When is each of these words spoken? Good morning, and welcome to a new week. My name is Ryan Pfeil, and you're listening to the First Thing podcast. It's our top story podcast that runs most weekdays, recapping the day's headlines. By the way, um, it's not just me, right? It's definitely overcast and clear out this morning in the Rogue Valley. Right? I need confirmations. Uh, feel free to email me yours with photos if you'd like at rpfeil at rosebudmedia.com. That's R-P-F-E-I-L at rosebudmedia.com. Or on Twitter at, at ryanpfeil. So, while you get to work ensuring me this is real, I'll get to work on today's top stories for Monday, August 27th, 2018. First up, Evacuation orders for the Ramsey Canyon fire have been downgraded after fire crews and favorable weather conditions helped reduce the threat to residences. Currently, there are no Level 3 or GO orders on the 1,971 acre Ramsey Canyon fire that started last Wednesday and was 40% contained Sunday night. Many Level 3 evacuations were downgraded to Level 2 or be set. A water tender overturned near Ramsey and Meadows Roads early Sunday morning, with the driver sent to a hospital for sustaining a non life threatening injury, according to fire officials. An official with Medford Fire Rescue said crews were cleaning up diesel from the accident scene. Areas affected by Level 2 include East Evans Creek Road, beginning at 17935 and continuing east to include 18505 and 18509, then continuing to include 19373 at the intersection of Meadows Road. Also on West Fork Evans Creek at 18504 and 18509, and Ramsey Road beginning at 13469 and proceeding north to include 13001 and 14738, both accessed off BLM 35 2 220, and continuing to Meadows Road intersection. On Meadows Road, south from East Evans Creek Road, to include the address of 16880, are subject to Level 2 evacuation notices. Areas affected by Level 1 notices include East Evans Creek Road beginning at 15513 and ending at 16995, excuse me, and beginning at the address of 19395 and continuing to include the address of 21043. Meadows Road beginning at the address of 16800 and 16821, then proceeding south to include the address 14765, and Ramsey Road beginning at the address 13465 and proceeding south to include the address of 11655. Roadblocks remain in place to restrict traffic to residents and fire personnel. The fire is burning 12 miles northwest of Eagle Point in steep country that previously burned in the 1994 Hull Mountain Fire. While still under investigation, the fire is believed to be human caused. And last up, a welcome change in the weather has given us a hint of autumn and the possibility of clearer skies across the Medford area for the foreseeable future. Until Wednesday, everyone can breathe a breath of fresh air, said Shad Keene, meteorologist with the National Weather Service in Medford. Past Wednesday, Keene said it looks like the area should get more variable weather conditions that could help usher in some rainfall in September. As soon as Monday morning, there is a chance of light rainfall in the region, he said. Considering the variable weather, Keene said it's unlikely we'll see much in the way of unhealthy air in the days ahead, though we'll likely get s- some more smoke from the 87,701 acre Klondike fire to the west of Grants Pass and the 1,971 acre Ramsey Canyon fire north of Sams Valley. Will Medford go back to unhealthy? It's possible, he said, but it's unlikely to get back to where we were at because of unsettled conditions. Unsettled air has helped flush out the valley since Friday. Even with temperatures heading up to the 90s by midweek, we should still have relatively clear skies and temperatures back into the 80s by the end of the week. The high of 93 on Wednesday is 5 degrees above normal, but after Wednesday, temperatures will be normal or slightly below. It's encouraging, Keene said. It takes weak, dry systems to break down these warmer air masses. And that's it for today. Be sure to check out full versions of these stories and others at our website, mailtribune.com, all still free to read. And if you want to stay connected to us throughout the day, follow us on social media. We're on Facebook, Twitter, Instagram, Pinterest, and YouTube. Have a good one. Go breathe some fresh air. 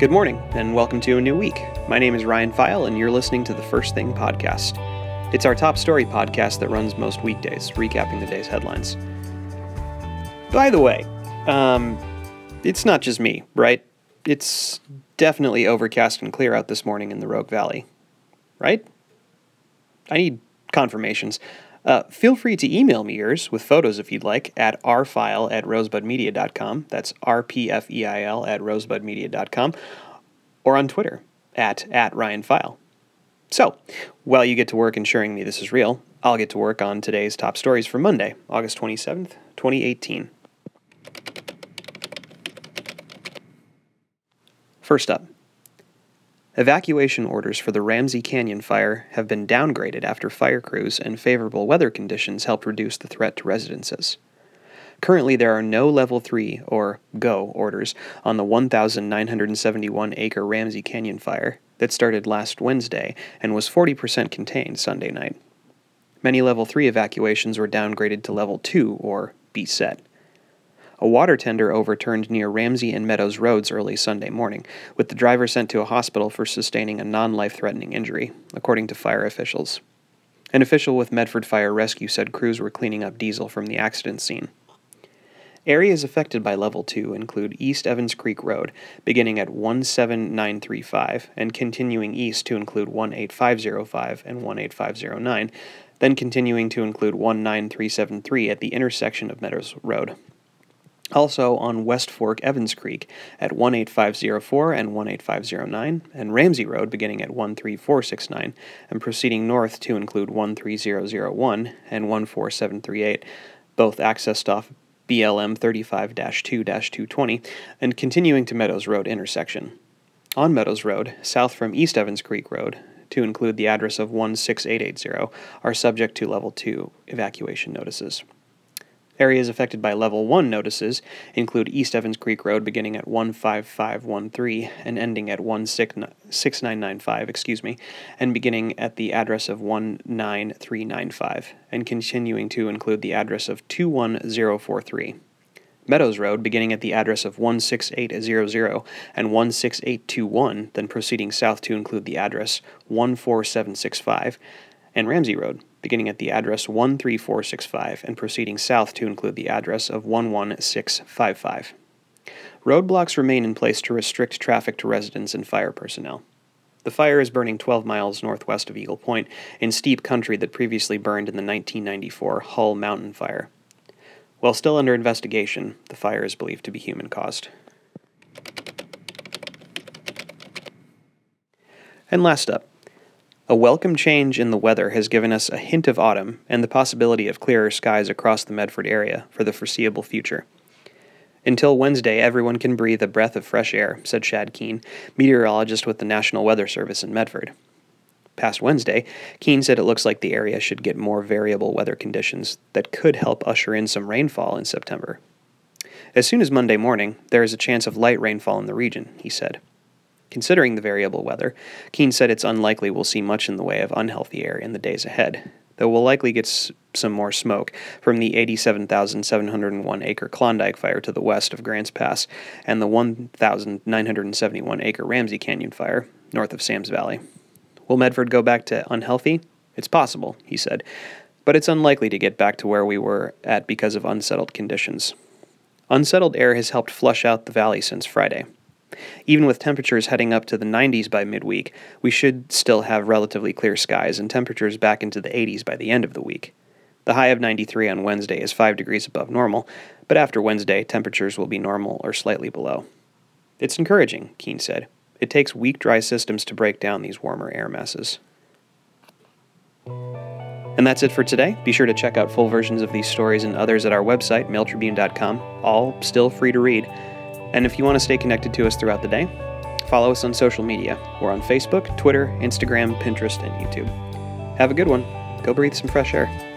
Good 0.00 0.10
morning, 0.10 0.38
and 0.52 0.74
welcome 0.74 0.98
to 1.02 1.18
a 1.18 1.20
new 1.20 1.36
week. 1.36 1.62
My 1.86 1.98
name 1.98 2.14
is 2.14 2.24
Ryan 2.24 2.52
Pfeil, 2.52 2.86
and 2.86 2.96
you're 2.96 3.10
listening 3.10 3.44
to 3.44 3.52
the 3.52 3.60
First 3.64 3.94
Thing 3.94 4.14
podcast. 4.14 4.78
It's 5.34 5.44
our 5.44 5.54
top 5.54 5.76
story 5.76 6.06
podcast 6.06 6.60
that 6.60 6.70
runs 6.70 6.96
most 6.96 7.22
weekdays, 7.22 7.70
recapping 7.72 8.18
the 8.18 8.24
day's 8.24 8.46
headlines. 8.46 8.96
By 10.52 10.70
the 10.70 10.78
way, 10.78 11.04
um, 11.46 11.98
it's 12.64 12.86
not 12.86 13.02
just 13.02 13.20
me, 13.20 13.42
right? 13.54 13.84
It's 14.24 14.80
definitely 15.18 15.66
overcast 15.66 16.22
and 16.22 16.32
clear 16.32 16.54
out 16.54 16.68
this 16.68 16.86
morning 16.86 17.10
in 17.10 17.20
the 17.20 17.28
Rogue 17.28 17.50
Valley. 17.50 17.84
Right? 18.58 18.82
I 20.10 20.16
need 20.16 20.40
confirmations. 20.72 21.38
Uh, 21.84 22.02
feel 22.04 22.36
free 22.36 22.56
to 22.56 22.70
email 22.70 23.04
me 23.04 23.14
yours 23.14 23.50
with 23.50 23.62
photos 23.62 23.98
if 23.98 24.12
you'd 24.12 24.24
like 24.24 24.52
at 24.56 24.82
rpfeil 24.82 25.50
at 25.50 25.64
rosebudmedia.com. 25.64 26.86
That's 26.88 27.14
R-P-F-E-I-L 27.22 28.46
at 28.46 28.60
rosebudmedia.com. 28.60 29.74
Or 30.62 30.76
on 30.76 30.88
Twitter 30.88 31.22
at, 31.56 31.90
at 31.90 32.12
ryanpfeil. 32.12 32.76
So, 33.50 33.76
while 34.24 34.44
you 34.44 34.54
get 34.54 34.68
to 34.68 34.76
work 34.76 34.96
ensuring 34.96 35.34
me 35.34 35.42
this 35.42 35.60
is 35.60 35.72
real, 35.72 36.02
I'll 36.22 36.36
get 36.36 36.50
to 36.50 36.58
work 36.58 36.82
on 36.82 37.00
today's 37.00 37.36
top 37.36 37.56
stories 37.56 37.86
for 37.86 37.98
Monday, 37.98 38.34
August 38.48 38.78
27th, 38.78 39.32
2018. 39.56 40.30
First 44.82 45.10
up, 45.10 45.24
Evacuation 46.60 47.24
orders 47.24 47.58
for 47.58 47.72
the 47.72 47.80
Ramsey 47.80 48.20
Canyon 48.20 48.60
fire 48.60 49.06
have 49.12 49.26
been 49.26 49.46
downgraded 49.46 50.04
after 50.04 50.28
fire 50.28 50.60
crews 50.60 51.00
and 51.00 51.18
favorable 51.18 51.66
weather 51.66 51.88
conditions 51.88 52.44
helped 52.44 52.66
reduce 52.66 52.98
the 52.98 53.08
threat 53.08 53.34
to 53.36 53.48
residences. 53.48 54.18
Currently, 55.00 55.36
there 55.36 55.56
are 55.56 55.62
no 55.62 55.88
Level 55.88 56.20
3 56.20 56.60
or 56.66 57.00
GO 57.18 57.44
orders 57.54 57.94
on 58.24 58.36
the 58.36 58.44
1,971 58.44 60.12
acre 60.18 60.46
Ramsey 60.46 60.82
Canyon 60.82 61.18
fire 61.18 61.60
that 61.78 61.92
started 61.92 62.26
last 62.26 62.60
Wednesday 62.60 63.14
and 63.40 63.54
was 63.54 63.66
40% 63.66 64.30
contained 64.30 64.78
Sunday 64.78 65.10
night. 65.10 65.40
Many 66.22 66.42
Level 66.42 66.66
3 66.66 66.86
evacuations 66.88 67.58
were 67.58 67.68
downgraded 67.68 68.22
to 68.24 68.32
Level 68.32 68.58
2 68.58 68.98
or 69.00 69.32
be 69.54 69.64
set. 69.64 70.02
A 71.02 71.08
water 71.08 71.38
tender 71.38 71.72
overturned 71.72 72.28
near 72.28 72.50
Ramsey 72.50 72.92
and 72.92 73.06
Meadows 73.06 73.38
Roads 73.38 73.70
early 73.70 73.96
Sunday 73.96 74.28
morning, 74.28 74.66
with 74.98 75.08
the 75.08 75.14
driver 75.14 75.46
sent 75.46 75.70
to 75.70 75.80
a 75.80 75.86
hospital 75.86 76.28
for 76.28 76.44
sustaining 76.44 77.00
a 77.00 77.04
non 77.04 77.32
life 77.32 77.54
threatening 77.54 77.94
injury, 77.94 78.32
according 78.52 78.86
to 78.88 78.94
fire 78.94 79.24
officials. 79.24 79.80
An 80.52 80.60
official 80.60 80.98
with 80.98 81.10
Medford 81.10 81.46
Fire 81.46 81.72
Rescue 81.72 82.06
said 82.06 82.32
crews 82.32 82.60
were 82.60 82.70
cleaning 82.70 83.02
up 83.02 83.16
diesel 83.16 83.48
from 83.48 83.64
the 83.64 83.78
accident 83.78 84.20
scene. 84.20 84.48
Areas 85.66 86.04
affected 86.04 86.42
by 86.42 86.54
Level 86.54 86.84
2 86.84 87.14
include 87.14 87.56
East 87.58 87.86
Evans 87.86 88.14
Creek 88.14 88.42
Road, 88.42 88.70
beginning 89.04 89.38
at 89.38 89.48
17935 89.48 91.30
and 91.34 91.54
continuing 91.54 92.14
east 92.14 92.44
to 92.46 92.56
include 92.56 92.88
18505 92.88 94.22
and 94.26 94.42
18509, 94.42 95.50
then 96.00 96.14
continuing 96.14 96.68
to 96.68 96.82
include 96.82 97.14
19373 97.14 98.50
at 98.50 98.60
the 98.60 98.68
intersection 98.68 99.30
of 99.30 99.40
Meadows 99.40 99.74
Road. 99.82 100.16
Also 101.12 101.56
on 101.56 101.84
West 101.84 102.10
Fork 102.10 102.40
Evans 102.42 102.74
Creek 102.74 103.10
at 103.40 103.52
18504 103.52 104.72
and 104.72 104.90
18509, 104.90 106.02
and 106.14 106.34
Ramsey 106.34 106.64
Road 106.64 106.90
beginning 106.90 107.20
at 107.20 107.30
13469 107.30 108.54
and 108.90 109.00
proceeding 109.00 109.46
north 109.46 109.80
to 109.80 109.96
include 109.96 110.30
13001 110.30 111.72
and 111.90 112.04
14738, 112.08 113.24
both 113.76 113.96
accessed 113.96 114.48
off 114.48 114.72
BLM 115.08 115.58
35 115.58 116.14
2 116.14 116.64
220, 116.64 117.42
and 117.80 117.96
continuing 117.96 118.44
to 118.44 118.54
Meadows 118.54 118.86
Road 118.86 119.08
intersection. 119.08 119.78
On 120.36 120.54
Meadows 120.54 120.84
Road, 120.84 121.14
south 121.22 121.52
from 121.52 121.74
East 121.74 121.98
Evans 121.98 122.22
Creek 122.22 122.52
Road, 122.52 122.78
to 123.10 123.24
include 123.24 123.56
the 123.56 123.66
address 123.66 123.98
of 123.98 124.10
16880, 124.10 125.32
are 125.64 125.74
subject 125.74 126.16
to 126.16 126.28
Level 126.28 126.52
2 126.52 126.92
evacuation 127.08 127.72
notices. 127.72 128.22
Areas 129.20 129.48
affected 129.50 129.82
by 129.82 129.92
Level 129.92 130.26
1 130.26 130.48
notices 130.48 131.02
include 131.34 131.68
East 131.68 131.94
Evans 131.94 132.16
Creek 132.16 132.46
Road 132.46 132.64
beginning 132.64 132.96
at 132.96 133.04
15513 133.04 134.70
and 134.82 134.98
ending 134.98 135.28
at 135.28 135.38
16995, 135.38 137.28
excuse 137.28 137.62
me, 137.62 137.76
and 138.18 138.32
beginning 138.32 138.78
at 138.78 138.96
the 138.96 139.12
address 139.12 139.50
of 139.50 139.60
19395 139.60 141.52
and 141.70 141.84
continuing 141.84 142.48
to 142.48 142.70
include 142.70 143.02
the 143.02 143.12
address 143.12 143.50
of 143.50 143.68
21043. 143.68 145.16
Meadows 145.86 146.18
Road 146.18 146.42
beginning 146.42 146.72
at 146.72 146.80
the 146.80 146.94
address 146.94 147.26
of 147.26 147.36
16800 147.36 148.82
and 149.14 149.28
16821, 149.28 150.70
then 150.72 150.88
proceeding 150.88 151.30
south 151.30 151.60
to 151.60 151.74
include 151.74 152.06
the 152.06 152.16
address 152.16 152.62
14765, 152.88 154.38
and 154.94 155.08
Ramsey 155.08 155.36
Road 155.36 155.62
beginning 155.82 156.08
at 156.08 156.18
the 156.18 156.30
address 156.30 156.66
13465 156.66 158.04
and 158.04 158.16
proceeding 158.16 158.58
south 158.58 158.94
to 158.94 159.06
include 159.06 159.36
the 159.36 159.48
address 159.48 159.88
of 159.88 160.04
11655. 160.04 161.74
Roadblocks 162.64 163.16
remain 163.16 163.44
in 163.44 163.54
place 163.54 163.80
to 163.82 163.94
restrict 163.94 164.40
traffic 164.40 164.76
to 164.78 164.88
residents 164.88 165.34
and 165.34 165.46
fire 165.46 165.72
personnel. 165.72 166.22
The 166.84 166.90
fire 166.90 167.20
is 167.20 167.30
burning 167.30 167.58
12 167.58 167.84
miles 167.84 168.22
northwest 168.22 168.70
of 168.70 168.76
Eagle 168.76 168.96
Point 168.96 169.28
in 169.60 169.72
steep 169.72 170.02
country 170.02 170.36
that 170.38 170.52
previously 170.52 170.98
burned 170.98 171.28
in 171.28 171.36
the 171.36 171.42
1994 171.42 172.40
Hull 172.40 172.74
Mountain 172.74 173.12
Fire. 173.12 173.48
While 174.40 174.54
still 174.54 174.76
under 174.76 174.94
investigation, 174.94 175.76
the 175.90 175.96
fire 175.96 176.24
is 176.24 176.34
believed 176.34 176.64
to 176.64 176.70
be 176.70 176.78
human 176.78 177.08
caused. 177.08 177.48
And 182.10 182.22
last 182.22 182.48
up, 182.48 182.66
a 183.50 183.56
welcome 183.56 183.96
change 183.96 184.38
in 184.38 184.52
the 184.52 184.56
weather 184.56 184.90
has 184.90 185.08
given 185.08 185.32
us 185.32 185.48
a 185.48 185.58
hint 185.58 185.88
of 185.88 185.98
autumn 185.98 186.38
and 186.48 186.62
the 186.62 186.68
possibility 186.68 187.26
of 187.26 187.40
clearer 187.40 187.68
skies 187.68 188.08
across 188.08 188.44
the 188.44 188.52
Medford 188.52 188.86
area 188.86 189.26
for 189.28 189.42
the 189.42 189.52
foreseeable 189.52 190.04
future. 190.04 190.46
Until 191.44 191.76
Wednesday, 191.76 192.20
everyone 192.20 192.60
can 192.60 192.76
breathe 192.76 193.02
a 193.02 193.08
breath 193.08 193.34
of 193.34 193.44
fresh 193.44 193.74
air, 193.74 193.98
said 194.04 194.24
Shad 194.24 194.52
Keene, 194.52 194.82
meteorologist 195.16 195.84
with 195.84 195.98
the 195.98 196.04
National 196.04 196.44
Weather 196.44 196.68
Service 196.68 197.02
in 197.02 197.12
Medford. 197.12 197.52
Past 198.36 198.62
Wednesday, 198.62 199.04
Keene 199.40 199.64
said 199.64 199.80
it 199.80 199.84
looks 199.84 200.04
like 200.04 200.20
the 200.20 200.32
area 200.32 200.60
should 200.60 200.84
get 200.84 200.96
more 200.96 201.20
variable 201.20 201.74
weather 201.74 201.96
conditions 201.96 202.56
that 202.72 202.92
could 202.92 203.16
help 203.16 203.44
usher 203.48 203.74
in 203.74 203.88
some 203.88 204.06
rainfall 204.06 204.56
in 204.58 204.64
September. 204.64 205.18
As 206.14 206.24
soon 206.24 206.40
as 206.40 206.52
Monday 206.52 206.76
morning, 206.76 207.16
there 207.32 207.42
is 207.42 207.52
a 207.52 207.56
chance 207.56 207.88
of 207.88 207.96
light 207.96 208.20
rainfall 208.20 208.60
in 208.60 208.66
the 208.66 208.74
region, 208.74 209.08
he 209.20 209.28
said. 209.28 209.60
Considering 210.30 210.74
the 210.74 210.80
variable 210.80 211.24
weather, 211.24 211.54
Keene 211.92 212.12
said 212.12 212.30
it's 212.30 212.44
unlikely 212.44 212.90
we'll 212.90 213.04
see 213.04 213.20
much 213.22 213.48
in 213.48 213.56
the 213.56 213.64
way 213.64 213.80
of 213.80 213.92
unhealthy 213.96 214.44
air 214.44 214.56
in 214.56 214.72
the 214.72 214.78
days 214.78 215.04
ahead, 215.04 215.50
though 215.76 215.88
we'll 215.88 216.02
likely 216.04 216.30
get 216.30 216.46
s- 216.46 216.70
some 216.94 217.10
more 217.12 217.32
smoke 217.32 217.72
from 218.00 218.18
the 218.18 218.36
87,701 218.36 220.02
acre 220.02 220.28
Klondike 220.28 220.76
fire 220.76 221.00
to 221.00 221.10
the 221.12 221.20
west 221.20 221.52
of 221.52 221.62
Grants 221.62 221.90
Pass 221.90 222.26
and 222.64 222.80
the 222.80 222.86
1,971 222.86 224.82
acre 224.82 225.04
Ramsey 225.04 225.38
Canyon 225.38 225.72
fire 225.72 226.06
north 226.32 226.52
of 226.52 226.62
Sams 226.62 226.88
Valley. 226.88 227.18
Will 227.88 227.96
Medford 227.96 228.30
go 228.30 228.40
back 228.42 228.64
to 228.66 228.84
unhealthy? 228.92 229.40
It's 229.76 229.88
possible, 229.88 230.36
he 230.44 230.56
said, 230.56 230.84
but 231.44 231.56
it's 231.56 231.68
unlikely 231.68 232.08
to 232.10 232.18
get 232.18 232.36
back 232.38 232.56
to 232.58 232.68
where 232.68 232.84
we 232.84 232.98
were 232.98 233.34
at 233.42 233.66
because 233.66 233.96
of 233.96 234.04
unsettled 234.04 234.52
conditions. 234.52 235.14
Unsettled 235.88 236.36
air 236.36 236.54
has 236.54 236.70
helped 236.70 236.90
flush 236.90 237.24
out 237.24 237.46
the 237.46 237.52
valley 237.52 237.80
since 237.80 238.06
Friday. 238.06 238.44
Even 239.26 239.46
with 239.46 239.58
temperatures 239.58 240.06
heading 240.06 240.32
up 240.32 240.44
to 240.46 240.58
the 240.58 240.64
90s 240.64 241.10
by 241.10 241.24
midweek, 241.24 241.72
we 242.02 242.10
should 242.10 242.50
still 242.52 242.82
have 242.82 243.08
relatively 243.08 243.52
clear 243.52 243.76
skies 243.76 244.18
and 244.18 244.30
temperatures 244.30 244.76
back 244.76 245.02
into 245.02 245.20
the 245.20 245.30
80s 245.30 245.64
by 245.64 245.76
the 245.76 245.90
end 245.90 246.04
of 246.04 246.14
the 246.14 246.22
week. 246.22 246.54
The 247.04 247.14
high 247.14 247.28
of 247.28 247.40
93 247.40 247.88
on 247.88 248.02
Wednesday 248.02 248.40
is 248.40 248.52
5 248.52 248.76
degrees 248.76 249.06
above 249.06 249.30
normal, 249.30 249.66
but 250.08 250.16
after 250.16 250.42
Wednesday, 250.42 250.84
temperatures 250.84 251.38
will 251.38 251.46
be 251.46 251.58
normal 251.58 252.00
or 252.04 252.12
slightly 252.12 252.50
below. 252.50 252.84
It's 253.58 253.78
encouraging, 253.78 254.30
Keene 254.38 254.58
said. 254.58 254.86
It 255.20 255.30
takes 255.30 255.54
weak, 255.54 255.78
dry 255.78 256.00
systems 256.00 256.44
to 256.46 256.54
break 256.54 256.80
down 256.80 257.02
these 257.02 257.22
warmer 257.22 257.50
air 257.54 257.68
masses. 257.68 258.18
And 259.86 260.86
that's 260.86 261.02
it 261.02 261.12
for 261.12 261.22
today. 261.22 261.58
Be 261.64 261.72
sure 261.72 261.84
to 261.84 261.92
check 261.92 262.16
out 262.16 262.30
full 262.30 262.48
versions 262.48 262.80
of 262.80 262.92
these 262.92 263.06
stories 263.06 263.44
and 263.44 263.54
others 263.54 263.84
at 263.84 263.92
our 263.92 264.02
website, 264.02 264.48
mailtribune.com, 264.48 265.38
all 265.62 266.00
still 266.00 266.30
free 266.30 266.52
to 266.52 266.60
read. 266.60 266.86
And 267.52 267.66
if 267.66 267.78
you 267.78 267.84
want 267.84 267.96
to 267.96 268.00
stay 268.00 268.18
connected 268.18 268.54
to 268.54 268.66
us 268.66 268.76
throughout 268.76 269.02
the 269.02 269.08
day, 269.08 269.28
follow 269.88 270.10
us 270.10 270.24
on 270.24 270.32
social 270.34 270.64
media. 270.64 270.98
We're 271.20 271.32
on 271.32 271.42
Facebook, 271.42 271.96
Twitter, 271.96 272.26
Instagram, 272.40 272.96
Pinterest, 273.00 273.42
and 273.42 273.52
YouTube. 273.66 273.88
Have 274.56 274.70
a 274.70 274.74
good 274.74 274.88
one. 274.88 275.04
Go 275.42 275.54
breathe 275.54 275.74
some 275.74 275.88
fresh 275.88 276.14
air. 276.14 276.49